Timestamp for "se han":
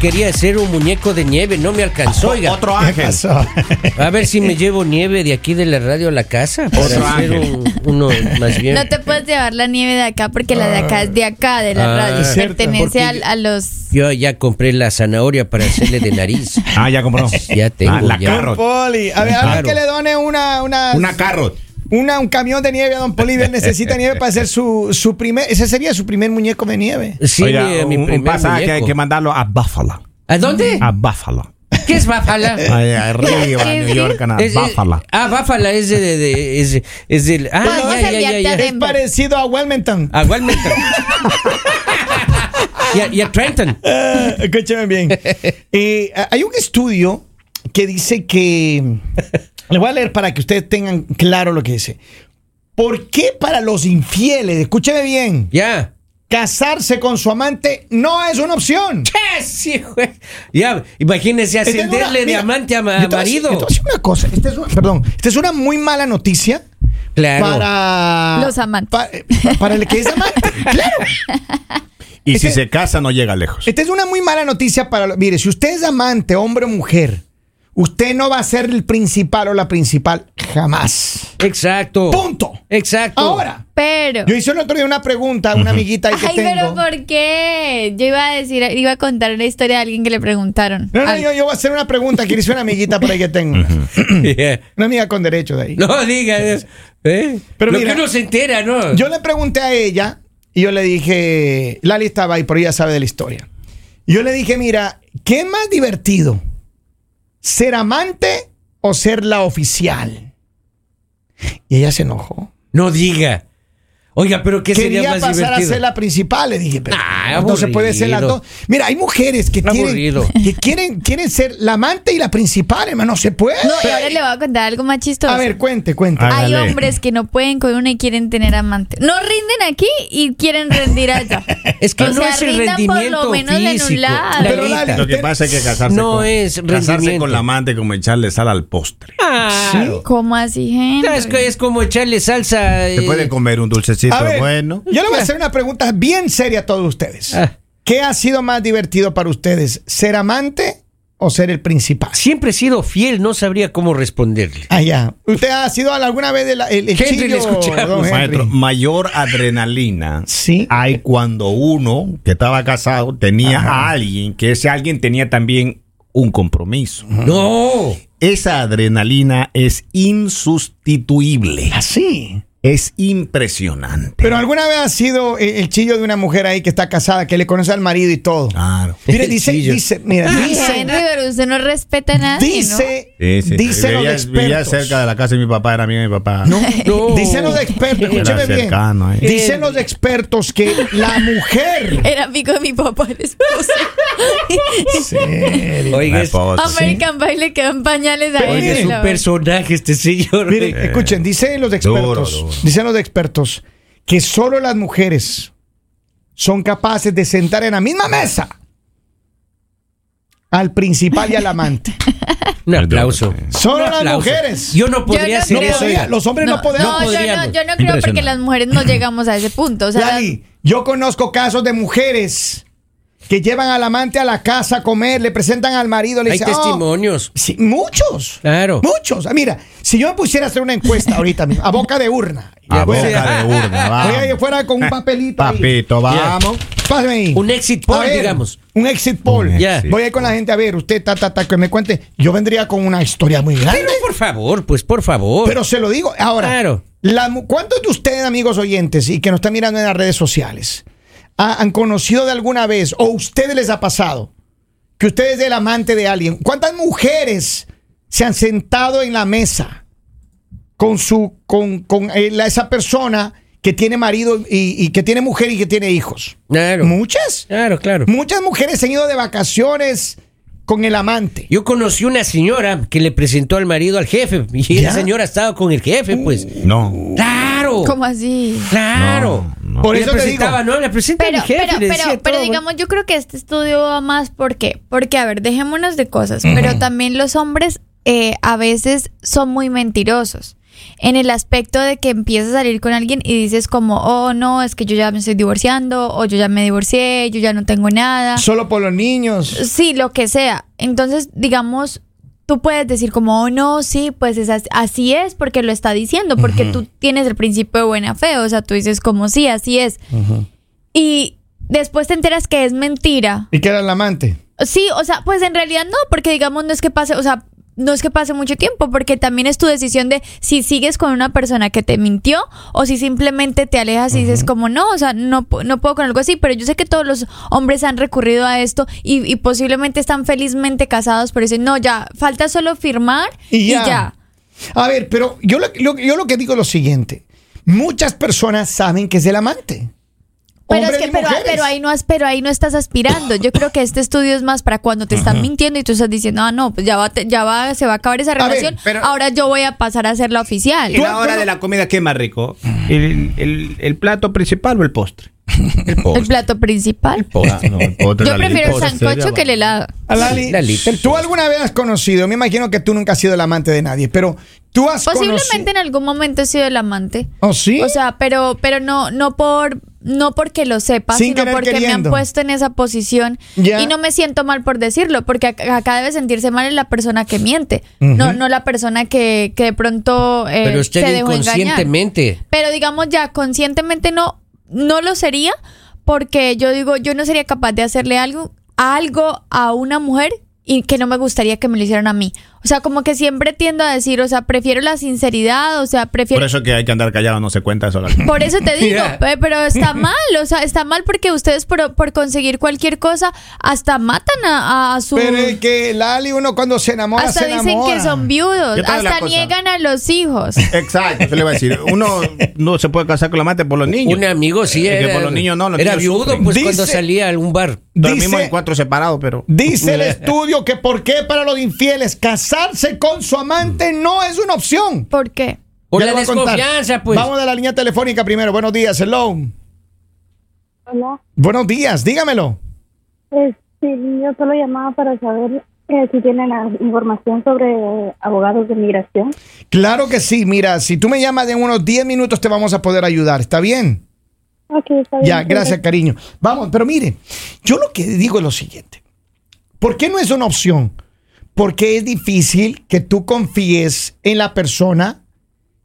258.08-258.34, 268.80-268.92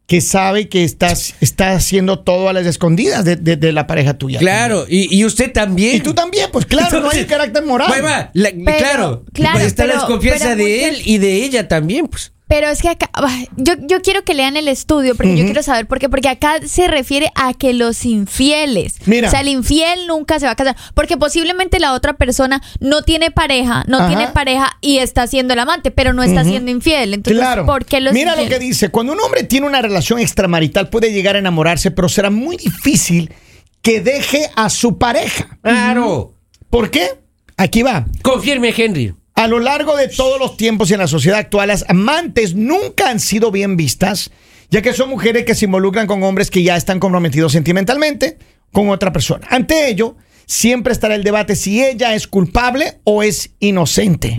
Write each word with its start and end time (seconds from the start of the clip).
que 0.08 0.22
sabe 0.22 0.70
que 0.70 0.84
estás, 0.84 1.34
está 1.42 1.72
haciendo 1.72 2.20
todo 2.20 2.48
a 2.48 2.54
las 2.54 2.68
escondidas 2.68 3.26
de, 3.26 3.38
de- 3.38 3.58
de 3.58 3.72
la 3.72 3.88
pareja 3.88 4.14
tuya. 4.14 4.38
Claro, 4.38 4.86
y, 4.88 5.14
y 5.18 5.26
usted 5.26 5.52
también. 5.52 5.96
Y 5.96 6.00
tú 6.00 6.14
también, 6.14 6.50
pues 6.54 6.68
claro, 6.68 7.00
no 7.02 7.10
hay 7.10 7.26
carácter 7.26 7.66
moral. 7.66 7.92
Ahí 7.92 8.02
va, 8.02 8.30
la- 8.34 8.52
claro, 8.52 9.26
claro, 9.34 9.60
está 9.60 9.86
la 9.88 9.94
pero- 9.94 10.02
desconfianza 10.06 10.46
pero 10.50 10.58
de 10.64 10.64
muchas- 10.78 10.90
él 11.00 11.02
y 11.06 11.18
de 11.18 11.44
ella 11.44 11.68
también, 11.68 12.08
pues. 12.08 12.32
Pero 12.48 12.68
es 12.70 12.80
que 12.82 12.90
acá, 12.90 13.10
ay, 13.14 13.50
yo, 13.58 13.74
yo 13.88 14.02
quiero 14.04 14.24
que 14.24 14.36
lean 14.36 14.56
el 14.56 14.68
estudio 14.68 15.16
porque 15.16 15.36
yo 15.36 15.46
quiero 15.46 15.64
saber 15.64 15.88
por 15.88 15.98
qué, 15.98 16.10
porque 16.10 16.30
acá 16.30 16.58
se 16.66 16.88
refiere 16.88 17.32
a 17.34 17.54
que 17.56 17.74
los 17.74 18.06
infieles, 18.06 18.98
Mira. 19.08 19.28
o 19.28 19.32
sea, 19.32 19.42
el 19.42 19.48
infiel 19.48 20.06
nunca 20.06 20.40
se 20.40 20.46
va 20.46 20.52
a 20.52 20.56
casar, 20.56 20.76
porque 20.94 21.18
posiblemente 21.18 21.80
la 21.80 21.94
otra 21.94 22.14
persona 22.14 22.62
no 22.80 23.02
tiene 23.02 23.32
pareja, 23.32 23.84
no 23.88 23.98
Ajá. 23.98 24.08
tiene 24.10 24.28
pareja 24.28 24.78
y 24.82 25.00
está 25.00 25.26
siendo 25.26 25.54
el 25.54 25.60
amante, 25.60 25.90
pero 25.90 26.14
no 26.14 26.22
está 26.22 26.44
siendo 26.44 26.70
infiel. 26.70 27.16
Entonces, 27.16 27.40
Claro. 27.42 27.66
¿por 27.66 27.84
qué 27.86 28.00
los 28.00 28.14
Mira 28.14 28.36
lo 28.36 28.48
que 28.48 28.60
dice. 28.60 28.90
Cuando 28.90 29.14
un 29.14 29.20
hombre 29.22 29.44
tiene 29.44 29.66
una 29.66 29.82
relación 29.82 30.20
extramarital 30.20 30.90
puede 30.90 31.12
llegar 31.12 31.36
a 31.36 31.40
enamorarse, 31.40 31.90
pero 31.90 32.10
será 32.10 32.30
muy 32.30 32.58
difícil 32.58 33.34
que 33.82 34.02
deje 34.02 34.50
a 34.56 34.70
su 34.70 35.00
pareja. 35.00 35.58
Claro. 35.64 36.36
¿Por 36.70 36.92
qué? 36.92 37.10
Aquí 37.58 37.82
va. 37.82 38.06
Confirme, 38.22 38.74
Henry. 38.76 39.16
A 39.36 39.48
lo 39.50 39.60
largo 39.60 39.98
de 39.98 40.08
todos 40.08 40.40
los 40.40 40.56
tiempos 40.56 40.90
y 40.90 40.94
en 40.94 41.00
la 41.02 41.08
sociedad 41.08 41.40
actual, 41.40 41.68
las 41.68 41.84
amantes 41.90 42.56
nunca 42.56 43.10
han 43.10 43.20
sido 43.20 43.52
bien 43.52 43.76
vistas, 43.76 44.32
ya 44.72 44.82
que 44.82 44.94
son 44.94 45.10
mujeres 45.10 45.44
que 45.44 45.56
se 45.56 45.66
involucran 45.66 46.08
con 46.08 46.24
hombres 46.24 46.50
que 46.50 46.64
ya 46.64 46.78
están 46.78 47.00
comprometidos 47.02 47.52
sentimentalmente 47.52 48.38
con 48.72 48.90
otra 48.90 49.12
persona. 49.12 49.46
Ante 49.50 49.90
ello, 49.90 50.16
siempre 50.46 50.94
estará 50.94 51.16
el 51.16 51.26
debate 51.26 51.58
si 51.58 51.84
ella 51.84 52.16
es 52.16 52.28
culpable 52.28 53.00
o 53.04 53.24
es 53.24 53.52
inocente. 53.60 54.38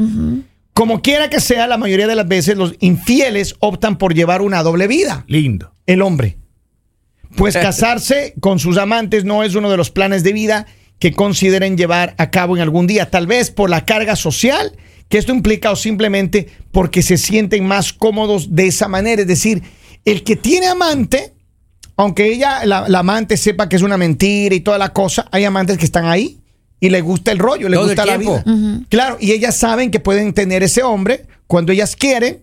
Como 0.73 1.03
quiera 1.03 1.29
que 1.29 1.41
sea, 1.41 1.67
la 1.67 1.77
mayoría 1.77 2.07
de 2.07 2.17
las 2.17 2.27
veces 2.27 2.57
los 2.57 2.75
infieles 2.81 3.55
optan 3.61 3.99
por 3.99 4.15
llevar 4.15 4.41
una 4.41 4.63
doble 4.63 4.87
vida 4.87 5.27
Lindo. 5.29 5.75
el 5.85 6.01
hombre. 6.01 6.39
Pues 7.37 7.55
casarse 7.59 8.33
con 8.41 8.59
sus 8.59 8.79
amantes 8.79 9.27
no 9.27 9.43
es 9.43 9.55
uno 9.57 9.71
de 9.71 9.77
los 9.77 9.91
planes 9.91 10.25
de 10.25 10.33
vida 10.33 10.67
que 10.99 11.13
consideren 11.13 11.77
llevar 11.77 12.15
a 12.17 12.31
cabo 12.31 12.57
en 12.57 12.63
algún 12.63 12.87
día, 12.87 13.11
tal 13.11 13.27
vez 13.27 13.51
por 13.51 13.69
la 13.69 13.85
carga 13.85 14.17
social 14.17 14.73
que 15.09 15.19
esto 15.19 15.33
implica 15.33 15.71
o 15.71 15.77
simplemente 15.77 16.49
porque 16.73 17.03
se 17.03 17.17
sienten 17.17 17.67
más 17.67 17.93
cómodos 17.93 18.55
de 18.55 18.67
esa 18.67 18.89
manera. 18.89 19.23
Es 19.23 19.29
decir, 19.29 19.63
el 20.05 20.23
que 20.23 20.37
tiene 20.37 20.67
amante, 20.67 21.33
aunque 21.97 22.33
ella, 22.33 22.65
la, 22.65 22.89
la 22.89 23.01
amante 23.01 23.37
sepa 23.37 23.69
que 23.69 23.77
es 23.77 23.83
una 23.83 23.97
mentira 23.97 24.55
y 24.55 24.61
toda 24.61 24.79
la 24.79 24.93
cosa, 24.93 25.27
hay 25.31 25.45
amantes 25.45 25.79
que 25.79 25.85
están 25.85 26.07
ahí 26.07 26.41
y 26.81 26.91
le 26.91 27.01
gusta 27.01 27.33
el 27.33 27.39
rollo, 27.39 27.69
le 27.69 27.77
gusta 27.77 28.05
la 28.05 28.17
vida. 28.17 28.45
Claro, 28.89 29.17
y 29.21 29.33
ellas 29.33 29.57
saben 29.57 29.91
que 29.91 30.01
pueden 30.01 30.33
tener 30.33 30.63
ese 30.63 30.83
hombre 30.83 31.27
cuando 31.47 31.73
ellas 31.73 31.97
quieren 31.97 32.43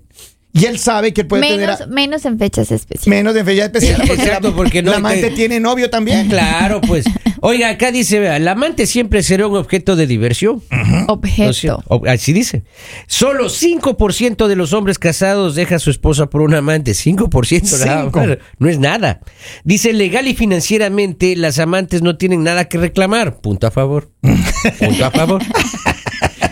y 0.53 0.65
él 0.65 0.77
sabe 0.79 1.13
que 1.13 1.25
puede 1.25 1.41
tener... 1.43 1.60
Menos, 1.62 1.81
a- 1.81 1.88
menos 1.88 2.25
en 2.25 2.38
fechas 2.39 2.72
especiales. 2.72 3.07
Menos 3.07 3.33
de 3.33 3.43
fecha 3.43 3.65
especial. 3.65 4.01
Porque 4.07 4.13
Exacto, 4.24 4.50
la, 4.50 4.55
porque 4.55 4.81
no 4.83 4.91
la 4.91 4.98
te- 4.98 5.00
amante 5.00 5.29
tiene 5.31 5.60
novio 5.60 5.89
también. 5.89 6.29
Claro, 6.29 6.79
pues. 6.81 7.05
Oiga, 7.41 7.69
acá 7.69 7.91
dice, 7.91 8.19
vea, 8.19 8.38
el 8.38 8.48
amante 8.48 8.86
siempre 8.86 9.22
será 9.24 9.48
un 9.48 9.57
objeto 9.57 9.95
de 9.98 10.07
diversión. 10.07 10.62
Objeto. 11.07 11.43
¿No 11.43 11.50
es 11.50 11.57
cierto? 11.57 11.83
O- 11.88 12.03
Así 12.07 12.31
dice. 12.33 12.63
Solo 13.07 13.48
5% 13.50 14.48
de 14.48 14.55
los 14.55 14.72
hombres 14.74 14.98
casados 15.00 15.55
deja 15.55 15.75
a 15.75 15.79
su 15.79 15.89
esposa 15.89 16.27
por 16.27 16.41
un 16.41 16.53
amante. 16.53 16.91
5% 16.91 17.86
nada 17.86 18.03
Cinco. 18.03 18.19
más. 18.19 18.38
No 18.60 18.69
es 18.69 18.79
nada. 18.79 19.19
Dice, 19.63 19.91
legal 19.91 20.27
y 20.27 20.36
financieramente, 20.36 21.36
las 21.36 21.60
amantes 21.60 22.01
no 22.01 22.15
tienen 22.17 22.43
nada 22.43 22.65
que 22.69 22.77
reclamar. 22.77 23.41
Punto 23.41 23.67
a 23.67 23.72
favor. 23.72 24.10
Punto 24.79 25.05
a 25.05 25.12
favor. 25.12 25.41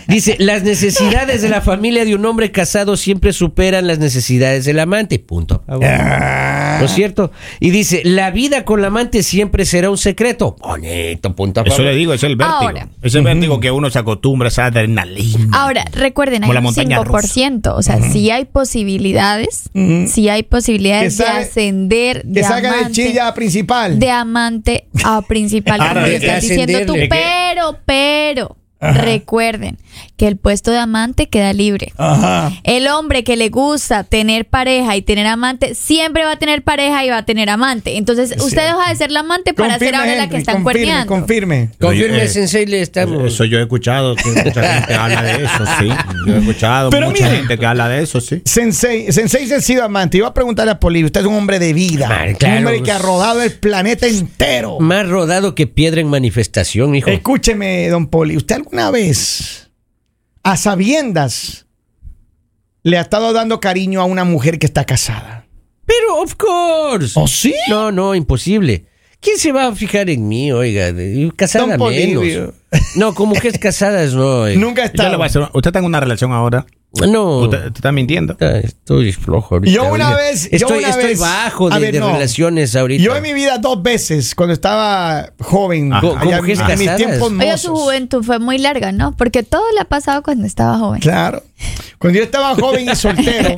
Dice, 0.08 0.36
las 0.38 0.62
necesidades 0.62 1.42
de 1.42 1.48
la 1.48 1.60
familia 1.60 2.04
de 2.04 2.14
un 2.14 2.24
hombre 2.26 2.50
casado 2.50 2.96
siempre 2.96 3.32
superan 3.32 3.86
las 3.86 3.98
necesidades 3.98 4.64
del 4.64 4.78
amante. 4.78 5.18
Punto. 5.18 5.62
a 5.66 5.72
favor. 5.72 5.84
Ah. 5.86 6.76
¿No 6.80 6.86
es 6.86 6.92
cierto? 6.92 7.30
Y 7.60 7.70
dice, 7.70 8.02
la 8.04 8.30
vida 8.30 8.64
con 8.64 8.80
la 8.80 8.88
amante 8.88 9.22
siempre 9.22 9.64
será 9.64 9.90
un 9.90 9.98
secreto. 9.98 10.56
Bonito, 10.60 11.34
punto. 11.36 11.60
a 11.60 11.64
Eso 11.64 11.76
favor. 11.76 11.90
le 11.92 11.96
digo, 11.96 12.12
es 12.14 12.22
el 12.24 12.36
vértigo. 12.36 12.58
Ahora. 12.60 12.88
Es 13.02 13.14
el 13.14 13.22
vértigo 13.22 13.60
que 13.60 13.70
uno 13.70 13.90
se 13.90 13.98
acostumbra 13.98 14.48
a 14.48 14.50
esa 14.50 14.64
adrenalina. 14.66 15.48
Ahora, 15.52 15.84
recuerden, 15.92 16.42
hay 16.42 16.48
Como 16.48 16.54
la 16.54 16.60
un 16.60 16.64
montaña 16.64 16.98
5%. 17.00 17.74
O 17.76 17.82
sea, 17.82 18.00
sí 18.10 18.30
hay 18.30 18.44
posibilidades, 18.46 19.70
sí 20.06 20.28
hay 20.28 20.42
posibilidades 20.42 21.16
Que 21.16 21.22
de 21.22 21.28
sabe- 21.30 21.42
ascender 21.44 22.22
de 22.24 22.40
Que 22.40 22.46
salga 22.46 22.70
de 22.72 22.78
amante, 22.78 22.92
chilla 23.08 23.28
a 23.28 23.34
principal. 23.34 23.98
de 23.98 24.10
amante 24.10 24.86
a 25.04 25.22
principal, 25.22 25.80
Ahora, 25.80 25.94
como 25.94 26.06
le 26.06 26.16
estás 26.16 26.42
diciendo 26.42 26.78
tú. 26.86 26.94
Pero, 27.08 27.78
pero, 27.86 28.56
recuerden 28.82 29.78
que 30.16 30.26
el 30.26 30.36
puesto 30.36 30.70
de 30.70 30.78
amante 30.78 31.28
queda 31.28 31.52
libre. 31.52 31.92
Ajá. 31.96 32.52
El 32.64 32.88
hombre 32.88 33.24
que 33.24 33.36
le 33.36 33.48
gusta 33.48 34.04
tener 34.04 34.46
pareja 34.46 34.96
y 34.96 35.02
tener 35.02 35.26
amante, 35.26 35.74
siempre 35.74 36.24
va 36.24 36.32
a 36.32 36.36
tener 36.38 36.62
pareja 36.62 37.04
y 37.04 37.10
va 37.10 37.18
a 37.18 37.24
tener 37.24 37.48
amante. 37.50 37.96
Entonces, 37.96 38.34
usted 38.38 38.62
deja 38.66 38.88
de 38.88 38.96
ser 38.96 39.10
la 39.10 39.20
amante 39.20 39.54
para 39.54 39.78
ser 39.78 39.94
ahora 39.94 40.14
la 40.16 40.28
que 40.28 40.42
confirme, 40.44 40.62
cuerneando. 40.62 41.06
confirme. 41.06 41.68
Confirme, 41.80 42.22
Eh, 42.24 42.28
Sensei, 42.28 42.66
le 42.66 42.80
estamos... 42.82 43.24
Eso 43.32 43.44
yo 43.44 43.58
he 43.58 43.62
escuchado 43.62 44.16
que 44.16 44.28
mucha 44.30 44.62
gente 44.80 44.94
habla 44.98 45.22
de 45.22 45.44
eso, 45.44 45.64
sí. 45.78 45.88
Yo 46.26 46.34
he 46.34 46.38
escuchado 46.38 46.90
Pero 46.90 47.06
mucha 47.10 47.24
mire. 47.24 47.36
gente 47.38 47.58
que 47.58 47.66
habla 47.66 47.88
de 47.88 48.02
eso, 48.02 48.20
sí. 48.20 48.42
Sensei, 48.44 49.12
Sensei 49.12 49.46
se 49.46 49.56
ha 49.56 49.60
sido 49.60 49.84
amante. 49.84 50.16
Iba 50.18 50.28
a 50.28 50.34
preguntarle 50.34 50.72
a 50.72 50.80
Poli, 50.80 51.04
usted 51.04 51.20
es 51.20 51.26
un 51.26 51.34
hombre 51.34 51.58
de 51.58 51.72
vida. 51.72 52.06
Claro. 52.38 52.58
un 52.58 52.58
hombre 52.66 52.82
que 52.82 52.90
ha 52.92 52.98
rodado 52.98 53.42
el 53.42 53.52
planeta 53.52 54.06
entero. 54.06 54.78
Más 54.80 55.06
rodado 55.08 55.54
que 55.54 55.66
piedra 55.66 56.00
en 56.00 56.08
manifestación, 56.08 56.94
hijo. 56.94 57.10
Escúcheme, 57.10 57.88
don 57.88 58.06
Poli, 58.06 58.36
¿usted 58.36 58.62
alguna 58.72 58.90
vez, 58.90 59.70
a 60.42 60.56
sabiendas, 60.56 61.66
le 62.82 62.96
ha 62.96 63.02
estado 63.02 63.32
dando 63.34 63.60
cariño 63.60 64.00
a 64.00 64.04
una 64.06 64.24
mujer 64.24 64.58
que 64.58 64.66
está 64.66 64.84
casada? 64.84 65.46
Pero, 65.84 66.22
of 66.22 66.34
course. 66.36 67.12
¿Oh, 67.20 67.26
sí? 67.28 67.54
No, 67.68 67.92
no, 67.92 68.14
imposible. 68.14 68.86
¿Quién 69.20 69.38
se 69.38 69.52
va 69.52 69.66
a 69.66 69.74
fijar 69.74 70.08
en 70.08 70.26
mí, 70.26 70.50
oiga? 70.52 70.90
Casada 71.36 71.76
menos. 71.76 72.54
No, 72.96 73.14
como 73.14 73.34
que 73.34 73.48
es 73.48 73.58
casadas, 73.58 74.14
no. 74.14 74.40
oiga. 74.42 74.58
Nunca 74.60 74.84
hacer- 74.84 75.42
¿Usted 75.52 75.68
está 75.68 75.78
en 75.78 75.84
una 75.84 76.00
relación 76.00 76.32
ahora? 76.32 76.64
No. 77.08 77.38
¿Usted, 77.38 77.58
usted 77.58 77.72
está 77.76 77.90
mintiendo? 77.92 78.36
Ah, 78.40 78.58
Estoy 78.62 79.12
flojo 79.12 79.54
ahorita. 79.54 79.72
Yo 79.74 79.90
una 79.92 80.14
vez- 80.14 80.50
yo 80.50 80.56
Estoy, 80.58 80.78
una 80.80 80.90
estoy 80.90 81.04
vez- 81.06 81.20
bajo 81.20 81.70
de, 81.70 81.78
ver, 81.78 81.92
de 81.94 82.00
no. 82.00 82.12
relaciones 82.12 82.76
ahorita. 82.76 83.02
Yo 83.02 83.16
en 83.16 83.22
mi 83.22 83.32
vida 83.32 83.56
dos 83.58 83.82
veces, 83.82 84.34
cuando 84.34 84.52
estaba 84.52 85.32
joven, 85.40 85.92
Ajá. 85.92 86.06
Allá 86.20 86.36
¿Cómo 86.36 86.42
que 86.46 86.52
es 86.52 86.60
en 86.60 86.78
mis 86.78 86.96
tiempos 86.96 87.32
Oiga, 87.32 87.56
su 87.56 87.74
juventud 87.74 88.22
fue 88.22 88.38
muy 88.38 88.58
larga, 88.58 88.92
¿no? 88.92 89.16
Porque 89.16 89.42
todo 89.42 89.62
le 89.74 89.80
ha 89.80 89.84
pasado 89.86 90.22
cuando 90.22 90.46
estaba 90.46 90.78
joven. 90.78 91.00
Claro. 91.00 91.42
Cuando 91.98 92.18
yo 92.18 92.24
estaba 92.24 92.54
joven 92.56 92.88
y 92.90 92.94
soltero, 92.96 93.54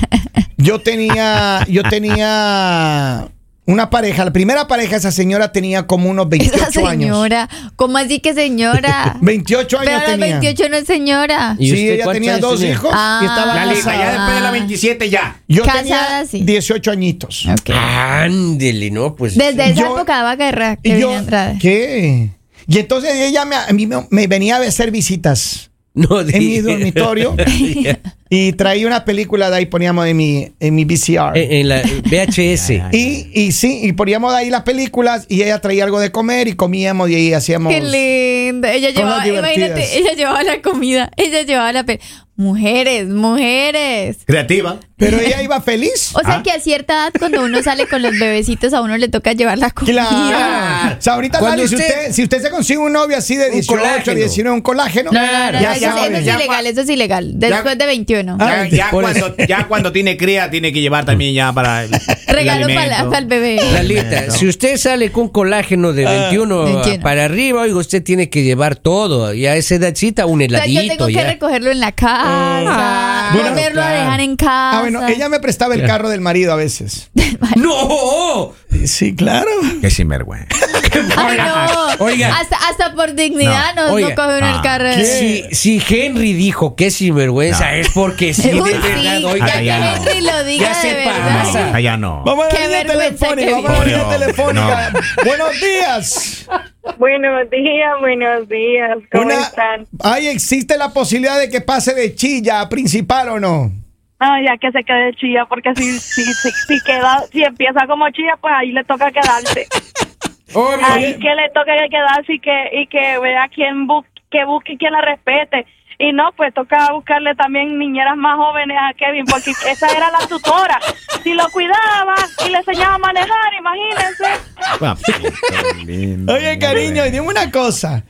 yo 0.56 0.80
tenía, 0.80 1.64
yo 1.68 1.82
tenía 1.84 3.28
una 3.64 3.90
pareja. 3.90 4.24
La 4.24 4.32
primera 4.32 4.66
pareja, 4.66 4.96
esa 4.96 5.12
señora 5.12 5.52
tenía 5.52 5.86
como 5.86 6.10
unos 6.10 6.28
28 6.28 6.56
Esa 6.56 6.80
años. 6.80 6.90
señora, 6.90 7.48
¿cómo 7.76 7.96
así 7.98 8.18
que 8.20 8.34
señora? 8.34 9.16
28 9.22 9.78
años 9.78 9.92
Pero 10.04 10.10
tenía. 10.18 10.38
28 10.40 10.68
no 10.68 10.76
es 10.76 10.86
señora. 10.86 11.56
¿Y 11.58 11.70
Sí, 11.70 11.88
ella 11.90 12.10
tenía 12.12 12.32
años 12.34 12.40
dos 12.42 12.58
tenía? 12.60 12.74
hijos 12.74 12.90
Ah. 12.92 13.20
y 13.22 13.26
estaba 13.26 13.54
Lalita, 13.54 13.76
casada. 13.84 13.98
ya 14.04 14.10
después 14.12 14.34
de 14.34 14.40
la 14.40 14.50
27 14.50 15.10
ya. 15.10 15.36
Yo 15.48 15.62
Casada, 15.64 15.82
tenía 15.82 16.24
sí. 16.30 16.40
18 16.44 16.90
añitos. 16.90 17.46
Ok. 17.46 17.70
Ándele, 17.74 18.90
¿no? 18.90 19.14
Pues. 19.14 19.36
Desde 19.36 19.64
esa 19.70 19.80
Yo- 19.80 19.94
época 19.96 20.16
daba 20.16 20.36
guerra 20.36 20.76
que 20.76 20.96
Y 20.96 21.00
yo. 21.00 21.12
¿qué? 21.60 22.30
Y 22.66 22.78
entonces 22.78 23.14
ella 23.14 23.44
me, 23.44 23.56
a 23.56 23.68
mí 23.72 23.86
me, 23.86 24.06
me 24.10 24.26
venía 24.28 24.56
a 24.56 24.60
hacer 24.60 24.90
visitas 24.92 25.70
No, 25.94 26.20
en 26.20 26.26
mi 26.38 26.58
dormitorio 26.60 27.36
y 28.34 28.54
traía 28.54 28.86
una 28.86 29.04
película 29.04 29.50
de 29.50 29.56
ahí, 29.58 29.66
poníamos 29.66 30.06
en 30.06 30.16
mi, 30.16 30.52
en 30.58 30.74
mi 30.74 30.86
VCR. 30.86 31.36
en, 31.36 31.52
en 31.52 31.68
la 31.68 31.82
VHS. 31.82 32.70
Y, 32.92 33.28
y 33.34 33.52
sí, 33.52 33.80
y 33.82 33.92
poníamos 33.92 34.32
de 34.32 34.38
ahí 34.38 34.48
las 34.48 34.62
películas 34.62 35.26
y 35.28 35.42
ella 35.42 35.60
traía 35.60 35.84
algo 35.84 36.00
de 36.00 36.10
comer 36.10 36.48
y 36.48 36.54
comíamos 36.54 37.10
y 37.10 37.14
ahí 37.14 37.34
hacíamos. 37.34 37.70
Qué 37.74 37.82
lindo. 37.82 38.68
Ella 38.68 38.88
llevaba, 38.88 39.26
imagínate, 39.28 39.98
ella 39.98 40.12
llevaba 40.14 40.42
la 40.44 40.62
comida, 40.62 41.10
ella 41.18 41.42
llevaba 41.42 41.72
la 41.74 41.84
Mujeres, 42.34 43.08
mujeres. 43.08 44.16
Creativa. 44.24 44.80
Pero 44.96 45.18
ella 45.20 45.42
iba 45.42 45.60
feliz. 45.60 46.10
O 46.14 46.20
sea 46.20 46.36
Ah. 46.36 46.42
que 46.42 46.50
a 46.50 46.60
cierta 46.60 46.94
edad 46.94 47.12
cuando 47.18 47.42
uno 47.42 47.62
sale 47.62 47.86
con 47.86 48.00
los 48.02 48.18
bebecitos 48.18 48.72
a 48.72 48.80
uno 48.80 48.96
le 48.96 49.08
toca 49.08 49.32
llevar 49.32 49.58
la 49.58 49.70
comida. 49.70 50.08
Claro. 50.08 50.96
O 50.98 51.02
sea, 51.02 51.14
ahorita, 51.14 51.38
Cuando 51.40 51.58
Lali, 51.64 51.68
si, 51.68 51.74
usted- 51.74 52.12
si 52.12 52.22
usted 52.22 52.40
se 52.40 52.50
consigue 52.50 52.78
un 52.78 52.92
novio 52.92 53.16
así 53.18 53.36
de 53.36 53.46
Un 53.46 53.52
18, 53.52 53.76
colágeno. 53.82 54.16
19, 54.16 54.54
un 54.56 54.62
colágeno, 54.62 55.10
No, 55.12 55.20
no, 55.20 55.26
no, 55.26 55.52
no, 55.52 55.60
ya 55.60 55.72
eso, 55.76 55.84
sabe. 55.86 56.06
eso 56.18 56.30
es 56.30 56.36
ilegal, 56.36 56.66
eso 56.66 56.80
es 56.80 56.88
ilegal. 56.90 57.32
Después 57.38 57.76
de 57.78 57.86
21. 57.86 58.21
Ah, 58.38 58.66
Ya, 58.70 58.90
cuando, 58.90 59.36
ya 59.36 59.66
cuando 59.68 59.92
tiene 59.92 60.16
cría, 60.16 60.50
tiene 60.50 60.72
que 60.72 60.80
llevar 60.80 61.04
también 61.04 61.34
ya 61.34 61.52
para 61.52 61.84
el, 61.84 61.92
el 61.94 62.34
Regalo 62.34 62.66
para, 62.68 63.18
el 63.18 63.26
bebé. 63.26 63.60
Lalita, 63.72 64.30
si 64.30 64.46
usted 64.48 64.76
sale 64.76 65.10
con 65.12 65.28
colágeno 65.28 65.92
de 65.92 66.04
21, 66.04 66.64
21. 66.64 67.02
para 67.02 67.24
arriba, 67.24 67.62
oiga, 67.62 67.76
usted 67.76 68.02
tiene 68.02 68.30
que 68.30 68.42
llevar 68.42 68.76
todo. 68.76 69.34
Y 69.34 69.46
a 69.46 69.56
esa 69.56 69.74
edadcita, 69.74 70.26
un 70.26 70.42
O 70.42 70.48
sea, 70.48 70.64
heladito. 70.64 70.82
yo 70.82 70.88
tengo 71.06 71.06
que 71.06 71.24
recogerlo 71.24 71.70
en 71.70 71.80
la 71.80 71.92
casa, 71.92 73.30
bueno, 73.34 73.48
volverlo 73.50 73.80
a 73.80 73.84
claro. 73.86 74.00
dejar 74.00 74.20
en 74.20 74.36
casa. 74.36 74.78
Ah, 74.78 74.80
bueno, 74.80 75.06
ella 75.06 75.28
me 75.28 75.40
prestaba 75.40 75.74
el 75.74 75.84
carro 75.86 76.08
del 76.08 76.20
marido 76.20 76.52
a 76.52 76.56
veces. 76.56 77.10
¡No! 77.56 78.52
Sí, 78.86 79.14
claro. 79.14 79.50
Qué 79.80 79.90
sinvergüenza. 79.90 80.46
Ay, 81.16 81.38
no. 81.38 82.04
Oiga. 82.04 82.36
Hasta, 82.38 82.56
hasta 82.68 82.92
por 82.94 83.14
dignidad 83.14 83.74
No, 83.74 83.82
no, 83.82 83.88
no, 83.88 83.94
oiga. 83.94 84.14
coge 84.14 84.38
uno 84.38 84.48
el 84.48 84.54
Ah, 84.56 84.60
carro. 84.62 84.88
de- 84.88 85.04
Si, 85.04 85.44
si 85.54 85.82
Henry 85.88 86.32
dijo 86.32 86.74
que 86.76 86.86
es 86.86 86.94
sinvergüenza, 86.96 87.70
No. 87.70 87.76
es 87.76 87.88
porque 87.90 88.34
sí, 88.34 88.50
Uy, 88.54 88.68
de 88.70 88.76
sí, 88.76 88.88
verdad, 88.88 89.24
oiga. 89.24 89.46
ya 89.46 89.58
que 89.58 89.64
ya 89.64 89.78
no. 89.80 89.86
Henry 89.96 90.20
lo 90.20 90.44
diga 90.44 90.62
Ya 90.72 90.74
de 90.82 90.88
se 90.88 90.94
verdad. 90.94 91.42
pasa. 91.44 91.74
Allá 91.74 91.96
no. 91.96 92.22
Vamos 92.24 92.46
a 92.46 92.48
Qué 92.48 92.58
la 92.60 92.66
línea 92.66 92.82
vergüenza 92.84 93.28
telefónica. 93.28 93.46
que 93.46 93.52
Vamos 93.62 93.70
a 93.70 93.78
la 93.78 93.84
línea 93.84 94.08
telefónica. 94.18 94.92
Buenos 95.24 95.60
días. 95.60 96.46
Buenos 96.98 97.50
días, 97.50 97.92
buenos 98.00 98.48
días. 98.48 98.98
¿Cómo 99.12 99.24
Una- 99.26 99.40
están? 99.40 99.86
Ay, 100.02 100.28
¿existe 100.28 100.76
la 100.76 100.92
posibilidad 100.92 101.38
de 101.38 101.48
que 101.48 101.60
pase 101.60 101.94
de 101.94 102.14
chilla 102.14 102.60
a 102.60 102.68
principal 102.68 103.28
o 103.28 103.40
no? 103.40 103.70
Ah, 104.24 104.36
ya 104.44 104.56
que 104.56 104.70
se 104.70 104.84
quede 104.84 105.14
chilla, 105.14 105.46
porque 105.48 105.70
si, 105.76 105.98
si, 105.98 106.22
si, 106.24 106.50
si 106.50 106.80
queda, 106.84 107.24
si 107.32 107.42
empieza 107.42 107.86
como 107.88 108.08
chilla, 108.10 108.36
pues 108.40 108.54
ahí 108.56 108.70
le 108.70 108.84
toca 108.84 109.10
quedarse. 109.10 109.66
Ahí 110.84 111.18
que 111.18 111.34
le 111.34 111.48
toca 111.50 111.72
quedarse 111.90 112.34
y 112.34 112.38
que, 112.40 112.70
y 112.72 112.86
que 112.86 113.18
vea 113.18 113.48
quién 113.54 113.86
busque, 113.86 114.10
que 114.30 114.44
busque 114.44 114.72
y 114.74 114.78
quien 114.78 114.92
la 114.92 115.00
respete. 115.00 115.66
Y 115.98 116.12
no, 116.12 116.32
pues 116.36 116.52
toca 116.52 116.92
buscarle 116.92 117.34
también 117.36 117.78
niñeras 117.78 118.16
más 118.16 118.36
jóvenes 118.36 118.76
a 118.80 118.92
Kevin, 118.94 119.24
porque 119.24 119.50
esa 119.70 119.86
era 119.96 120.10
la 120.10 120.26
tutora. 120.26 120.80
Si 121.22 121.32
lo 121.34 121.48
cuidaba 121.50 122.14
y 122.46 122.50
le 122.50 122.58
enseñaba 122.58 122.94
a 122.94 122.98
manejar, 122.98 123.54
imagínense. 123.58 124.26
Oye, 126.32 126.58
cariño, 126.58 127.06
y 127.06 127.10
dime 127.10 127.26
una 127.26 127.50
cosa. 127.50 128.04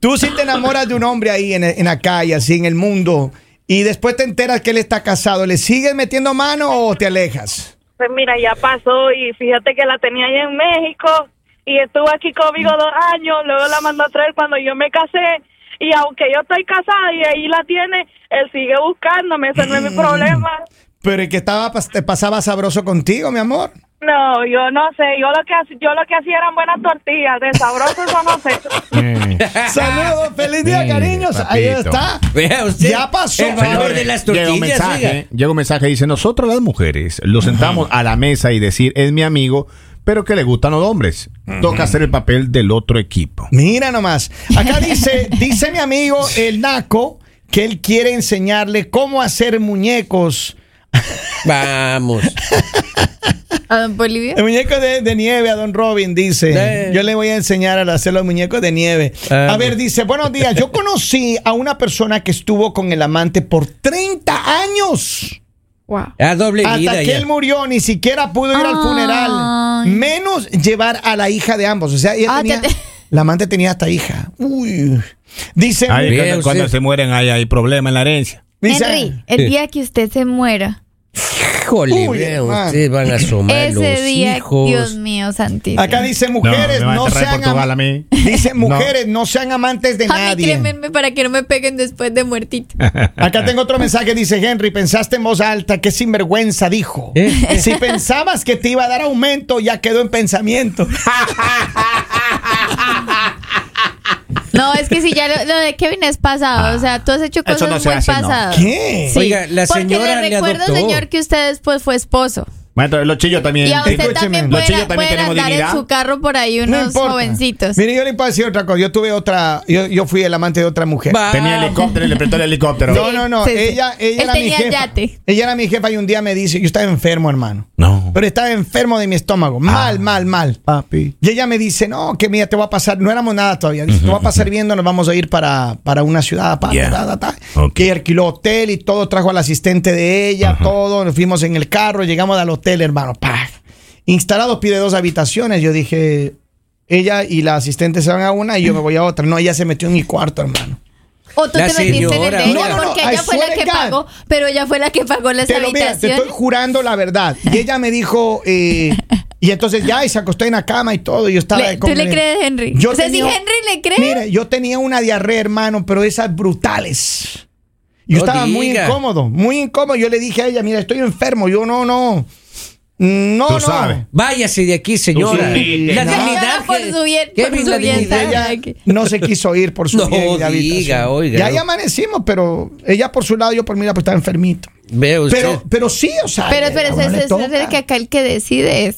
Tú 0.00 0.16
si 0.16 0.34
te 0.34 0.42
enamoras 0.42 0.88
de 0.88 0.94
un 0.94 1.02
hombre 1.04 1.30
ahí 1.30 1.54
en, 1.54 1.64
en 1.64 1.84
la 1.84 1.98
calle, 1.98 2.34
así 2.34 2.54
en 2.56 2.66
el 2.66 2.74
mundo, 2.74 3.32
y 3.66 3.82
después 3.82 4.16
te 4.16 4.22
enteras 4.22 4.60
que 4.60 4.70
él 4.70 4.78
está 4.78 5.02
casado, 5.02 5.44
¿le 5.44 5.56
sigues 5.56 5.94
metiendo 5.94 6.34
mano 6.34 6.70
o 6.70 6.94
te 6.94 7.06
alejas? 7.06 7.76
Pues 7.96 8.10
mira, 8.10 8.38
ya 8.38 8.54
pasó 8.54 9.10
y 9.10 9.32
fíjate 9.32 9.74
que 9.74 9.84
la 9.84 9.98
tenía 9.98 10.26
allá 10.26 10.44
en 10.44 10.56
México 10.56 11.28
y 11.68 11.78
estuvo 11.78 12.08
aquí 12.08 12.32
conmigo 12.32 12.70
dos 12.70 12.92
años, 13.12 13.36
luego 13.44 13.68
la 13.68 13.80
mandó 13.82 14.04
a 14.04 14.08
traer 14.08 14.32
cuando 14.34 14.56
yo 14.56 14.74
me 14.74 14.90
casé 14.90 15.42
y 15.78 15.94
aunque 15.94 16.24
yo 16.32 16.40
estoy 16.40 16.64
casada 16.64 17.12
y 17.12 17.22
ahí 17.24 17.46
la 17.46 17.62
tiene, 17.64 18.08
él 18.30 18.50
sigue 18.50 18.74
buscándome, 18.80 19.50
ese 19.50 19.66
no 19.66 19.74
es 19.74 19.82
mi 19.82 19.96
problema. 20.02 20.50
Pero 21.02 21.22
el 21.22 21.28
que 21.28 21.36
estaba 21.36 21.70
pasaba 22.06 22.40
sabroso 22.42 22.84
contigo, 22.84 23.30
mi 23.30 23.38
amor. 23.38 23.70
No, 24.00 24.46
yo 24.46 24.70
no 24.70 24.88
sé, 24.96 25.02
yo 25.20 25.26
lo 25.28 25.44
que 25.44 25.76
yo 25.80 25.92
lo 25.92 26.06
que 26.06 26.14
hacía 26.14 26.38
eran 26.38 26.54
buenas 26.54 26.80
tortillas, 26.80 27.40
de 27.40 27.52
sabroso 27.58 28.04
eso 28.04 28.22
no 28.22 28.38
sé. 28.38 29.68
Saludos, 29.68 30.34
feliz 30.36 30.64
día, 30.64 30.86
cariños. 30.86 31.36
Ahí 31.48 31.64
está. 31.64 32.20
Vea 32.32 32.64
usted. 32.64 32.90
Ya 32.90 33.10
pasó. 33.10 33.44
El 33.44 33.56
valor 33.56 33.92
de 33.92 34.04
las 34.04 34.24
Llega 34.24 34.52
un 34.52 34.60
tortillas, 34.60 34.78
mensaje, 34.78 35.28
llega 35.34 35.50
un 35.50 35.56
mensaje 35.56 35.86
dice, 35.86 36.06
nosotros 36.06 36.48
las 36.48 36.60
mujeres 36.60 37.20
lo 37.24 37.42
sentamos 37.42 37.88
a 37.90 38.04
la 38.04 38.14
mesa 38.14 38.52
y 38.52 38.60
decir, 38.60 38.92
es 38.94 39.10
mi 39.10 39.22
amigo, 39.24 39.66
pero 40.08 40.24
que 40.24 40.34
le 40.34 40.42
gustan 40.42 40.70
los 40.72 40.82
hombres. 40.82 41.28
Toca 41.60 41.82
hacer 41.82 42.00
el 42.00 42.08
papel 42.08 42.50
del 42.50 42.70
otro 42.70 42.98
equipo. 42.98 43.46
Mira 43.50 43.92
nomás. 43.92 44.30
Acá 44.56 44.80
dice, 44.80 45.28
dice 45.38 45.70
mi 45.70 45.76
amigo 45.76 46.18
el 46.38 46.62
Naco 46.62 47.18
que 47.50 47.66
él 47.66 47.82
quiere 47.82 48.14
enseñarle 48.14 48.88
cómo 48.88 49.20
hacer 49.20 49.60
muñecos. 49.60 50.56
Vamos. 51.44 52.22
¿A 53.68 53.80
don 53.80 53.98
Bolivia? 53.98 54.32
El 54.38 54.44
muñeco 54.44 54.80
de, 54.80 55.02
de 55.02 55.14
nieve 55.14 55.50
a 55.50 55.56
Don 55.56 55.74
Robin 55.74 56.14
dice. 56.14 56.54
Eh. 56.56 56.90
Yo 56.94 57.02
le 57.02 57.14
voy 57.14 57.28
a 57.28 57.36
enseñar 57.36 57.78
a 57.78 57.92
hacer 57.92 58.14
los 58.14 58.24
muñecos 58.24 58.62
de 58.62 58.72
nieve. 58.72 59.12
Ah, 59.30 59.48
a 59.50 59.56
ver, 59.58 59.72
bueno. 59.72 59.76
dice, 59.76 60.04
buenos 60.04 60.32
días. 60.32 60.54
Yo 60.54 60.72
conocí 60.72 61.36
a 61.44 61.52
una 61.52 61.76
persona 61.76 62.24
que 62.24 62.30
estuvo 62.30 62.72
con 62.72 62.94
el 62.94 63.02
amante 63.02 63.42
por 63.42 63.66
30 63.66 64.62
años. 64.62 65.42
Wow. 65.88 66.12
A 66.18 66.34
doble 66.36 66.64
Hasta 66.64 66.76
vida 66.78 66.92
que 67.00 67.06
ya. 67.06 67.16
él 67.18 67.26
murió, 67.26 67.66
ni 67.66 67.80
siquiera 67.80 68.32
pudo 68.32 68.52
ir 68.52 68.64
al 68.66 68.76
funeral. 68.76 69.86
Menos 69.86 70.48
llevar 70.50 71.00
a 71.02 71.16
la 71.16 71.30
hija 71.30 71.56
de 71.56 71.66
ambos. 71.66 71.92
O 71.94 71.98
sea, 71.98 72.14
ella 72.14 72.28
Ah, 72.30 72.38
tenía, 72.42 72.60
te- 72.60 72.68
te- 72.68 72.76
la 73.10 73.22
amante 73.22 73.46
tenía 73.46 73.70
hasta 73.72 73.88
hija. 73.88 74.30
Uy. 74.38 75.00
Dice, 75.54 75.88
cuando 76.42 76.68
se 76.68 76.80
mueren 76.80 77.10
hay, 77.12 77.30
hay 77.30 77.46
problema 77.46 77.88
en 77.90 77.94
la 77.94 78.02
herencia. 78.02 78.44
dice- 78.60 78.84
Henry, 78.84 79.24
el 79.26 79.48
día 79.48 79.66
que 79.68 79.80
usted 79.80 80.10
se 80.12 80.24
muera, 80.24 80.82
Híjole, 81.68 82.08
Uy, 82.08 82.18
vea, 82.18 82.42
ustedes 82.42 82.90
van 82.90 83.10
a 83.10 83.16
asomar 83.16 83.54
ese 83.56 83.74
los 83.74 84.04
día, 84.04 84.38
hijos. 84.38 84.68
Dios 84.68 84.94
mío, 84.94 85.32
santísimo. 85.32 85.82
Acá 85.82 86.00
dice 86.00 86.28
mujeres, 86.28 86.80
no, 86.80 87.06
enterrar 87.06 87.24
sean 87.24 87.40
Portugal 87.40 87.70
am- 87.70 87.70
a 87.70 87.76
mí. 87.76 88.06
Dice 88.10 88.54
mujeres, 88.54 89.06
no. 89.06 89.26
sean 89.26 89.52
amantes 89.52 89.98
de 89.98 90.06
a 90.06 90.08
mí 90.08 90.14
nadie. 90.14 90.46
crémenme 90.46 90.90
para 90.90 91.10
que 91.10 91.22
no 91.24 91.28
me 91.28 91.42
peguen 91.42 91.76
después 91.76 92.14
de 92.14 92.24
muertito. 92.24 92.74
Acá 93.16 93.44
tengo 93.44 93.60
otro 93.60 93.78
mensaje, 93.78 94.14
dice 94.14 94.36
Henry, 94.38 94.70
pensaste 94.70 95.16
en 95.16 95.24
voz 95.24 95.42
alta, 95.42 95.78
qué 95.78 95.90
sinvergüenza 95.90 96.70
dijo. 96.70 97.12
¿Eh? 97.14 97.58
Si 97.60 97.74
pensabas 97.74 98.44
que 98.44 98.56
te 98.56 98.70
iba 98.70 98.84
a 98.84 98.88
dar 98.88 99.02
aumento, 99.02 99.60
ya 99.60 99.82
quedó 99.82 100.00
en 100.00 100.08
pensamiento. 100.08 100.88
No, 104.52 104.74
es 104.74 104.88
que 104.88 105.00
si 105.00 105.12
ya 105.12 105.28
lo, 105.28 105.44
lo 105.44 105.56
de 105.58 105.76
Kevin 105.76 106.02
es 106.02 106.16
pasado, 106.16 106.76
o 106.76 106.80
sea, 106.80 107.04
tú 107.04 107.12
has 107.12 107.22
hecho 107.22 107.40
Eso 107.44 107.66
cosas 107.66 107.68
no 107.84 107.90
muy 107.90 107.98
hace, 107.98 108.12
no. 108.12 108.20
pasadas. 108.20 108.56
¿Qué? 108.56 109.10
Sí, 109.12 109.18
Oiga, 109.18 109.46
la 109.48 109.66
porque 109.66 109.82
señora 109.82 110.20
le 110.20 110.28
le 110.30 110.36
recuerdo, 110.36 110.64
adoptó. 110.64 110.74
señor, 110.74 111.08
que 111.08 111.20
usted 111.20 111.48
después 111.48 111.82
fue 111.82 111.94
esposo. 111.96 112.46
Maestro, 112.74 113.04
los 113.04 113.18
chillos 113.18 113.42
también. 113.42 113.66
Y 113.66 113.72
a 113.72 113.80
usted 113.80 113.92
Escúcheme, 113.98 114.14
también 114.20 114.44
los 114.44 114.60
pueden, 114.60 114.66
chillos 114.66 114.80
también 114.86 114.96
pueden 114.96 115.10
tenemos 115.10 115.30
andar 115.30 115.46
dignidad. 115.46 115.70
en 115.72 115.76
su 115.76 115.86
carro 115.88 116.20
por 116.20 116.36
ahí 116.36 116.58
No 116.58 116.64
unos 116.78 116.94
jovencitos. 116.94 117.76
Mire, 117.76 117.92
yo 117.96 118.04
le 118.04 118.14
puedo 118.14 118.28
decir 118.28 118.44
otra 118.46 118.66
cosa. 118.66 118.78
Yo 118.78 118.92
tuve 118.92 119.10
otra, 119.10 119.62
yo, 119.66 119.86
yo 119.88 120.06
fui 120.06 120.22
el 120.22 120.32
amante 120.32 120.60
de 120.60 120.66
otra 120.66 120.86
mujer. 120.86 121.12
Tenía 121.32 121.58
helicóptero 121.64 122.04
y 122.04 122.08
le 122.08 122.14
prestó 122.14 122.36
el 122.36 122.42
helicóptero. 122.42 122.94
No, 122.94 123.10
no, 123.10 123.28
no. 123.28 123.44
Sí, 123.46 123.50
sí. 123.50 123.58
Ella, 123.58 123.94
ella 123.98 124.14
Él 124.14 124.20
era 124.22 124.32
mi 124.32 124.38
tenía 124.42 124.56
jefa. 124.58 124.70
yate. 124.70 125.20
Ella 125.26 125.42
era 125.44 125.56
mi 125.56 125.68
jefa 125.68 125.90
y 125.90 125.96
un 125.96 126.06
día 126.06 126.22
me 126.22 126.36
dice, 126.36 126.60
yo 126.60 126.66
estaba 126.66 126.84
enfermo, 126.86 127.28
hermano. 127.30 127.68
No. 127.88 128.10
Pero 128.14 128.26
estaba 128.26 128.50
enfermo 128.52 128.98
de 128.98 129.06
mi 129.06 129.14
estómago. 129.16 129.60
Mal, 129.60 129.98
mal, 129.98 130.26
mal. 130.26 130.58
Papi. 130.64 131.14
Y 131.20 131.28
ella 131.30 131.46
me 131.46 131.58
dice, 131.58 131.88
no, 131.88 132.16
que 132.18 132.28
mira, 132.28 132.46
te 132.46 132.56
voy 132.56 132.64
a 132.64 132.70
pasar, 132.70 132.98
no 133.00 133.10
éramos 133.10 133.34
nada 133.34 133.58
todavía, 133.58 133.86
dice, 133.86 134.00
te 134.00 134.06
voy 134.06 134.16
a 134.16 134.20
pasar 134.20 134.50
viendo, 134.50 134.74
nos 134.76 134.84
vamos 134.84 135.08
a 135.08 135.14
ir 135.14 135.28
para, 135.28 135.76
para 135.82 136.02
una 136.02 136.22
ciudad 136.22 136.52
aparte, 136.52 136.76
Yeah. 136.76 136.90
ta, 136.90 137.06
ta, 137.06 137.18
ta. 137.18 137.60
Ok. 137.60 137.72
que 137.74 137.92
alquiló 137.92 138.26
hotel 138.26 138.70
y 138.70 138.76
todo, 138.78 139.08
trajo 139.08 139.30
al 139.30 139.38
asistente 139.38 139.92
de 139.92 140.28
ella, 140.28 140.58
todo, 140.62 141.04
nos 141.04 141.14
fuimos 141.14 141.42
en 141.42 141.56
el 141.56 141.68
carro, 141.68 142.04
llegamos 142.04 142.38
al 142.38 142.50
hotel, 142.50 142.80
hermano, 142.82 143.14
pa. 143.14 143.48
Instalado 144.06 144.60
pide 144.60 144.76
dos 144.78 144.94
habitaciones, 144.94 145.60
yo 145.60 145.72
dije, 145.72 146.34
ella 146.86 147.24
y 147.24 147.42
la 147.42 147.56
asistente 147.56 148.00
se 148.00 148.10
van 148.10 148.22
a 148.22 148.32
una 148.32 148.58
y 148.58 148.62
yo 148.62 148.72
me 148.72 148.80
voy 148.80 148.96
a 148.96 149.02
otra. 149.04 149.26
No, 149.26 149.36
ella 149.36 149.52
se 149.52 149.64
metió 149.66 149.88
en 149.88 149.94
mi 149.94 150.02
cuarto, 150.02 150.40
hermano. 150.42 150.78
O 151.40 151.48
tú 151.50 151.58
La 151.58 151.68
te 151.68 151.74
metiste 151.74 152.16
en 152.16 152.22
el 152.24 152.30
de 152.32 152.44
ella 152.44 152.68
No, 152.68 152.82
porque 152.82 153.00
I 153.00 153.08
ella 153.10 153.22
fue 153.22 153.36
la 153.38 153.54
que 153.54 153.64
God. 153.64 153.70
pagó, 153.72 154.06
pero 154.26 154.46
ella 154.48 154.66
fue 154.66 154.78
la 154.78 154.90
que 154.90 155.04
pagó 155.04 155.32
las 155.32 155.46
Te 155.46 155.60
lo 155.60 155.68
mira, 155.68 155.78
te 155.78 155.84
habitaciones. 155.90 156.18
estoy 156.18 156.32
jurando 156.32 156.82
la 156.82 156.96
verdad. 156.96 157.36
Y 157.52 157.58
ella 157.58 157.78
me 157.78 157.90
dijo, 157.90 158.42
eh, 158.44 158.96
y 159.40 159.50
entonces 159.52 159.84
ya, 159.84 160.04
y 160.04 160.08
se 160.08 160.18
acostó 160.18 160.44
en 160.44 160.52
la 160.52 160.66
cama 160.66 160.94
y 160.94 160.98
todo, 160.98 161.28
y 161.28 161.34
yo 161.34 161.38
estaba... 161.38 161.62
Le- 161.62 161.76
¿tú 161.76 161.86
le 161.88 162.08
crees, 162.10 162.38
Henry? 162.42 162.72
Yo 162.76 162.90
O 162.90 162.94
sea, 162.96 163.04
tenía- 163.06 163.30
si 163.30 163.36
Henry 163.36 163.52
le 163.74 163.82
cree- 163.82 163.98
Mire, 164.00 164.30
yo 164.32 164.48
tenía 164.48 164.78
una 164.80 165.00
diarrea, 165.00 165.40
hermano, 165.40 165.86
pero 165.86 166.02
esas 166.02 166.34
brutales. 166.34 167.46
Yo 168.06 168.18
No 168.18 168.24
estaba 168.24 168.46
muy 168.46 168.70
incómodo, 168.76 169.28
muy 169.28 169.58
incómodo. 169.60 169.94
Yo 169.96 170.08
le 170.08 170.18
dije 170.18 170.42
a 170.42 170.46
ella, 170.46 170.62
mira, 170.62 170.78
estoy 170.80 170.98
enfermo. 170.98 171.48
Yo 171.48 171.66
no, 171.66 171.84
no. 171.84 172.24
No, 172.98 173.46
Tú 173.46 173.54
no. 173.54 173.60
sabes. 173.60 173.98
Váyase 174.10 174.64
de 174.66 174.74
aquí, 174.74 174.98
señora. 174.98 175.50
La 175.50 176.04
¿no? 176.04 176.12
no 178.86 179.06
se 179.06 179.20
quiso 179.20 179.54
ir 179.54 179.72
por 179.72 179.88
su 179.88 179.98
No 179.98 180.08
bien 180.08 180.22
de 180.22 180.28
diga, 180.32 180.46
habitación. 180.48 181.04
oiga, 181.08 181.38
Y 181.38 181.42
ahí 181.42 181.54
no. 181.54 181.60
amanecimos, 181.62 182.22
pero 182.26 182.72
ella 182.86 183.12
por 183.12 183.24
su 183.24 183.36
lado, 183.36 183.52
yo 183.52 183.64
por 183.64 183.76
mi 183.76 183.82
lado, 183.82 183.94
pues 183.94 184.02
estaba 184.02 184.16
enfermito. 184.16 184.68
Ve 184.90 185.20
usted. 185.20 185.38
Pero, 185.38 185.62
pero 185.68 185.88
sí, 185.88 186.10
o 186.24 186.28
sea. 186.28 186.48
Pero 186.48 186.68
le 186.70 186.88
es 186.88 187.22
el 187.22 187.28
toca. 187.28 187.68
que 187.68 187.76
acá 187.76 187.96
el 187.96 188.08
que 188.08 188.22
decide 188.22 188.86
es. 188.86 188.96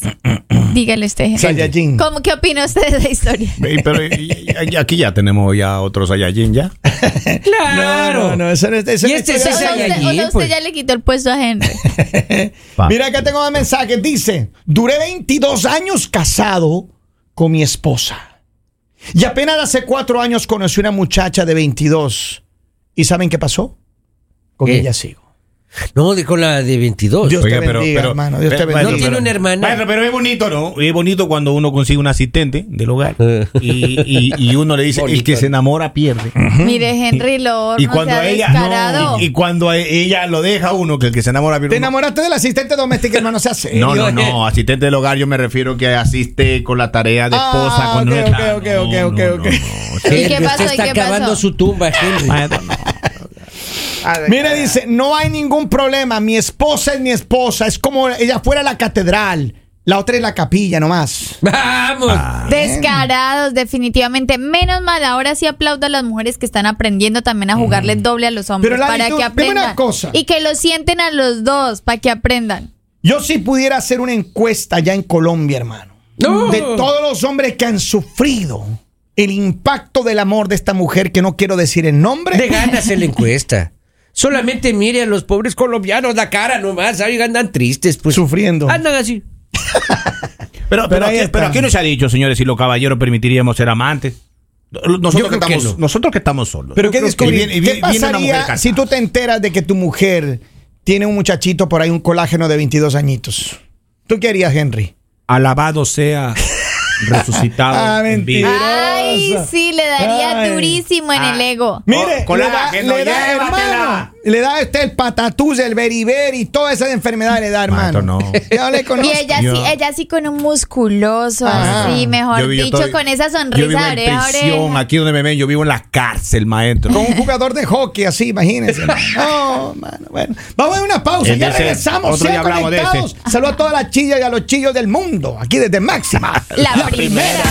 Dígale 0.72 1.06
usted, 1.06 1.24
Henry. 1.24 1.38
Saiyajin. 1.38 1.96
¿Cómo, 1.96 2.22
¿Qué 2.22 2.32
opina 2.32 2.64
usted 2.64 2.82
de 2.90 2.96
esa 2.98 3.08
historia? 3.10 3.52
Pero 3.84 4.04
y- 4.04 4.54
y- 4.70 4.76
aquí 4.76 4.96
ya 4.96 5.12
tenemos 5.14 5.56
ya 5.56 5.80
otros 5.80 6.08
Saiyajin 6.08 6.54
ya. 6.54 6.70
claro. 7.42 8.20
No, 8.22 8.28
no, 8.30 8.36
no, 8.36 8.50
ese 8.50 8.70
no 8.70 8.76
es- 8.76 8.86
ese 8.88 9.08
Y 9.08 9.12
este 9.12 9.36
es 9.36 9.46
O 9.46 9.48
ese 9.48 9.58
sea, 9.58 9.70
usted, 9.72 9.90
o 9.90 10.00
sea, 10.00 10.10
usted 10.12 10.28
pues. 10.32 10.48
ya 10.48 10.60
le 10.60 10.72
quitó 10.72 10.92
el 10.92 11.00
puesto 11.00 11.30
a 11.30 11.42
Henry. 11.50 11.68
Mira, 12.88 13.06
acá 13.06 13.22
tengo 13.22 13.46
un 13.46 13.52
mensaje. 13.52 13.96
Dice: 13.98 14.50
Duré 14.66 14.98
22 14.98 15.64
años 15.66 16.08
casado 16.08 16.88
con 17.34 17.52
mi 17.52 17.62
esposa. 17.62 18.18
Y 19.14 19.24
apenas 19.24 19.56
hace 19.58 19.84
cuatro 19.84 20.20
años 20.20 20.46
conocí 20.46 20.78
una 20.80 20.90
muchacha 20.90 21.44
de 21.46 21.54
22. 21.54 22.42
¿Y 22.94 23.04
saben 23.04 23.28
qué 23.30 23.38
pasó? 23.38 23.78
Con 24.56 24.66
¿Qué? 24.66 24.78
ella 24.80 24.92
sigo. 24.92 25.29
No, 25.94 26.14
dijo 26.16 26.36
la 26.36 26.62
de 26.62 26.78
22. 26.78 27.28
Dios 27.28 27.44
Oiga, 27.44 27.60
te 27.60 27.66
pero- 27.66 27.78
bendiga, 27.80 28.00
pero- 28.00 28.10
hermano. 28.10 28.40
Dios 28.40 28.50
te 28.50 28.56
pero- 28.56 28.66
bendiga. 28.68 28.82
no 28.90 28.96
tiene 28.96 29.08
pero- 29.10 29.20
una 29.20 29.30
hermana. 29.30 29.62
Maestro, 29.62 29.86
pero 29.86 30.04
es 30.04 30.10
bonito, 30.12 30.50
¿no? 30.50 30.74
Es 30.80 30.92
bonito 30.92 31.28
cuando 31.28 31.52
uno 31.52 31.70
consigue 31.72 31.98
un 31.98 32.08
asistente 32.08 32.64
del 32.68 32.90
hogar 32.90 33.14
y, 33.60 34.00
y- 34.04 34.32
y 34.36 34.56
uno 34.56 34.76
le 34.76 34.82
dice, 34.82 35.02
el 35.06 35.22
que 35.22 35.36
se 35.36 35.46
enamora 35.46 35.92
pierde. 35.92 36.32
Mire, 36.58 36.90
Henry 37.08 37.38
Lord, 37.38 37.80
Y 37.80 37.86
no 37.86 37.92
cuando 37.92 38.14
sea 38.14 38.28
ella 38.28 38.46
descarado. 38.48 39.20
y, 39.20 39.24
y 39.26 39.30
cuando 39.32 39.72
ella 39.72 40.26
lo 40.26 40.42
deja 40.42 40.68
a 40.68 40.72
uno, 40.72 40.98
que 40.98 41.06
el 41.08 41.12
que 41.12 41.22
se 41.22 41.30
enamora 41.30 41.58
pierde. 41.58 41.70
¿Te 41.74 41.76
enamoraste 41.78 42.20
del 42.22 42.32
asistente 42.32 42.74
doméstico, 42.74 43.16
hermano? 43.16 43.38
Se 43.38 43.48
hace. 43.50 43.76
No, 43.78 43.94
no, 43.94 44.10
no, 44.10 44.46
asistente 44.46 44.86
del 44.86 44.94
hogar 44.94 45.18
yo 45.18 45.26
me 45.28 45.36
refiero 45.36 45.76
que 45.76 45.88
asiste 45.94 46.64
con 46.64 46.78
la 46.78 46.90
tarea 46.90 47.30
de 47.30 47.36
esposa 47.36 47.76
Ah, 47.78 47.90
cuando 47.92 48.14
ok, 48.16 48.20
ok, 48.20 48.26
está- 48.26 48.56
ok, 48.56 48.64
No, 48.66 48.82
ok, 48.82 48.92
no, 48.92 49.36
no, 49.36 49.44
no. 49.44 49.50
¿Y 49.50 50.26
qué 50.26 50.38
pasó? 50.42 50.64
usted 50.64 50.64
¿Y 50.64 50.80
está 50.80 50.84
qué 50.84 50.90
acabando 51.00 51.28
pasó? 51.30 51.40
su 51.40 51.52
tumba, 51.54 51.88
Henry. 51.88 52.26
Maestro, 52.26 52.60
no. 52.62 52.74
Mira, 54.28 54.54
dice, 54.54 54.84
no 54.86 55.16
hay 55.16 55.30
ningún 55.30 55.68
problema. 55.68 56.20
Mi 56.20 56.36
esposa 56.36 56.94
es 56.94 57.00
mi 57.00 57.10
esposa. 57.10 57.66
Es 57.66 57.78
como 57.78 58.08
ella 58.08 58.40
fuera 58.40 58.62
la 58.62 58.78
catedral. 58.78 59.54
La 59.84 59.98
otra 59.98 60.16
es 60.16 60.22
la 60.22 60.34
capilla 60.34 60.78
nomás. 60.78 61.36
Vamos. 61.40 62.10
Ah. 62.10 62.46
Descarados, 62.50 63.54
definitivamente. 63.54 64.38
Menos 64.38 64.82
mal, 64.82 65.02
ahora 65.04 65.34
sí 65.34 65.46
aplaudo 65.46 65.86
a 65.86 65.88
las 65.88 66.04
mujeres 66.04 66.38
que 66.38 66.46
están 66.46 66.66
aprendiendo 66.66 67.22
también 67.22 67.50
a 67.50 67.56
jugarle 67.56 67.96
doble 67.96 68.26
a 68.26 68.30
los 68.30 68.50
hombres 68.50 68.72
Pero, 68.74 68.86
para 68.86 69.08
tú, 69.08 69.16
que 69.16 69.22
dime 69.22 69.24
aprendan. 69.24 69.64
una 69.64 69.74
cosa. 69.74 70.10
Y 70.12 70.24
que 70.24 70.40
lo 70.40 70.54
sienten 70.54 71.00
a 71.00 71.10
los 71.10 71.44
dos 71.44 71.80
para 71.80 71.98
que 71.98 72.10
aprendan. 72.10 72.72
Yo 73.02 73.20
sí 73.20 73.38
pudiera 73.38 73.78
hacer 73.78 74.00
una 74.00 74.12
encuesta 74.12 74.78
ya 74.80 74.92
en 74.94 75.02
Colombia, 75.02 75.56
hermano. 75.56 75.94
No. 76.18 76.50
De 76.50 76.60
todos 76.60 77.00
los 77.00 77.24
hombres 77.24 77.56
que 77.56 77.64
han 77.64 77.80
sufrido 77.80 78.66
el 79.16 79.30
impacto 79.30 80.02
del 80.02 80.18
amor 80.18 80.48
de 80.48 80.54
esta 80.54 80.74
mujer, 80.74 81.10
que 81.10 81.22
no 81.22 81.36
quiero 81.36 81.56
decir 81.56 81.86
el 81.86 82.00
nombre. 82.00 82.36
De 82.36 82.48
ganas 82.48 82.88
en 82.90 83.00
la 83.00 83.06
encuesta. 83.06 83.72
Solamente 84.20 84.74
mire 84.74 85.00
a 85.04 85.06
los 85.06 85.24
pobres 85.24 85.54
colombianos 85.54 86.14
la 86.14 86.28
cara 86.28 86.58
nomás. 86.58 87.00
Ahí 87.00 87.18
andan 87.22 87.52
tristes, 87.52 87.96
pues. 87.96 88.14
Sufriendo. 88.14 88.68
Andan 88.68 88.94
así. 88.94 89.22
Pero, 90.68 90.88
pero, 90.88 91.06
aquí, 91.06 91.16
pero 91.32 91.46
aquí 91.46 91.60
no 91.60 91.68
se 91.68 91.78
ha 91.78 91.82
dicho, 91.82 92.08
señores, 92.08 92.38
si 92.38 92.44
los 92.44 92.56
caballeros 92.56 92.96
permitiríamos 92.96 93.56
ser 93.56 93.68
amantes. 93.68 94.14
Nosotros, 94.70 95.14
Yo 95.14 95.22
que 95.22 95.38
creo 95.38 95.40
que 95.40 95.54
estamos, 95.54 95.64
no. 95.64 95.78
nosotros 95.80 96.12
que 96.12 96.18
estamos 96.18 96.48
solos. 96.48 96.72
Pero 96.76 96.90
¿qué 96.92 96.98
que 96.98 97.04
descubrí? 97.06 97.36
viene- 97.44 97.60
¿Qué 97.60 97.74
pasaría 97.80 98.56
si 98.56 98.72
tú 98.72 98.86
te 98.86 98.96
enteras 98.96 99.42
de 99.42 99.50
que 99.50 99.62
tu 99.62 99.74
mujer 99.74 100.38
tiene 100.84 101.06
un 101.06 101.16
muchachito 101.16 101.68
por 101.68 101.82
ahí, 101.82 101.90
un 101.90 101.98
colágeno 101.98 102.46
de 102.46 102.56
22 102.56 102.94
añitos? 102.94 103.58
¿Tú 104.06 104.20
qué 104.20 104.28
harías, 104.28 104.54
Henry? 104.54 104.94
Alabado 105.26 105.84
sea 105.84 106.34
resucitado. 107.08 107.74
Ah, 107.80 108.02
en 108.04 108.24
vida. 108.24 108.48
mentira. 108.48 108.94
Ay, 108.96 109.36
sí, 109.50 109.72
le 109.72 109.86
daría 109.86 110.40
Ay. 110.40 110.50
durísimo 110.50 111.12
en 111.12 111.22
Ah. 111.22 111.30
el 111.34 111.40
ego. 111.40 111.82
Mire, 111.86 112.24
colágeno, 112.24 112.96
llévatela. 112.96 114.12
Le 114.22 114.40
da 114.40 114.58
a 114.58 114.62
usted 114.62 114.82
el 114.82 114.92
patatús, 114.92 115.58
el 115.58 115.74
beriberi 115.74 116.40
y 116.40 116.44
todas 116.44 116.74
esas 116.74 116.90
enfermedades 116.90 117.40
le 117.40 117.50
da, 117.50 117.64
hermano. 117.64 118.02
No. 118.02 118.18
Ya 118.50 118.70
le 118.70 118.80
Y 119.02 119.10
ella 119.16 119.40
Yo- 119.40 119.54
sí, 119.56 119.62
ella 119.72 119.92
sí 119.94 120.06
con 120.06 120.26
un 120.26 120.36
musculoso, 120.42 121.46
Ajá. 121.46 121.86
así, 121.86 122.06
mejor 122.06 122.40
Yo 122.40 122.48
vi- 122.48 122.58
yo 122.58 122.64
dicho, 122.64 122.76
estoy- 122.78 122.92
con 122.92 123.08
esa 123.08 123.28
Yo 123.28 123.30
vivo 123.30 123.40
sonrisa 123.40 123.86
en 123.86 123.92
oreja 123.92 124.24
prisión, 124.30 124.58
oreja. 124.60 124.78
aquí 124.80 124.96
donde 124.98 125.12
me 125.12 125.22
ven, 125.22 125.38
yo 125.38 125.46
vivo 125.46 125.62
en 125.62 125.68
la 125.68 125.82
cárcel, 125.90 126.46
maestro. 126.46 126.92
Con 126.92 127.02
un 127.06 127.14
jugador 127.16 127.54
de 127.54 127.64
hockey 127.64 128.04
así, 128.04 128.28
imagínense. 128.28 128.82
No, 129.16 129.74
mano, 129.76 130.06
bueno. 130.10 130.34
Vamos 130.56 130.78
a 130.78 130.82
una 130.82 131.02
pausa, 131.02 131.34
ya 131.34 131.50
regresamos. 131.50 132.14
otro 132.16 132.28
Sean 132.28 132.40
hablamos 132.40 132.70
de 132.70 132.78
ese. 132.82 133.14
Saludos 133.30 133.54
a 133.54 133.56
todas 133.56 133.72
las 133.72 133.90
chillas 133.90 134.18
y 134.20 134.22
a 134.22 134.28
los 134.28 134.46
chillos 134.46 134.74
del 134.74 134.88
mundo, 134.88 135.38
aquí 135.40 135.58
desde 135.58 135.80
Máxima. 135.80 136.32
La 136.56 136.86
primera. 136.90 137.44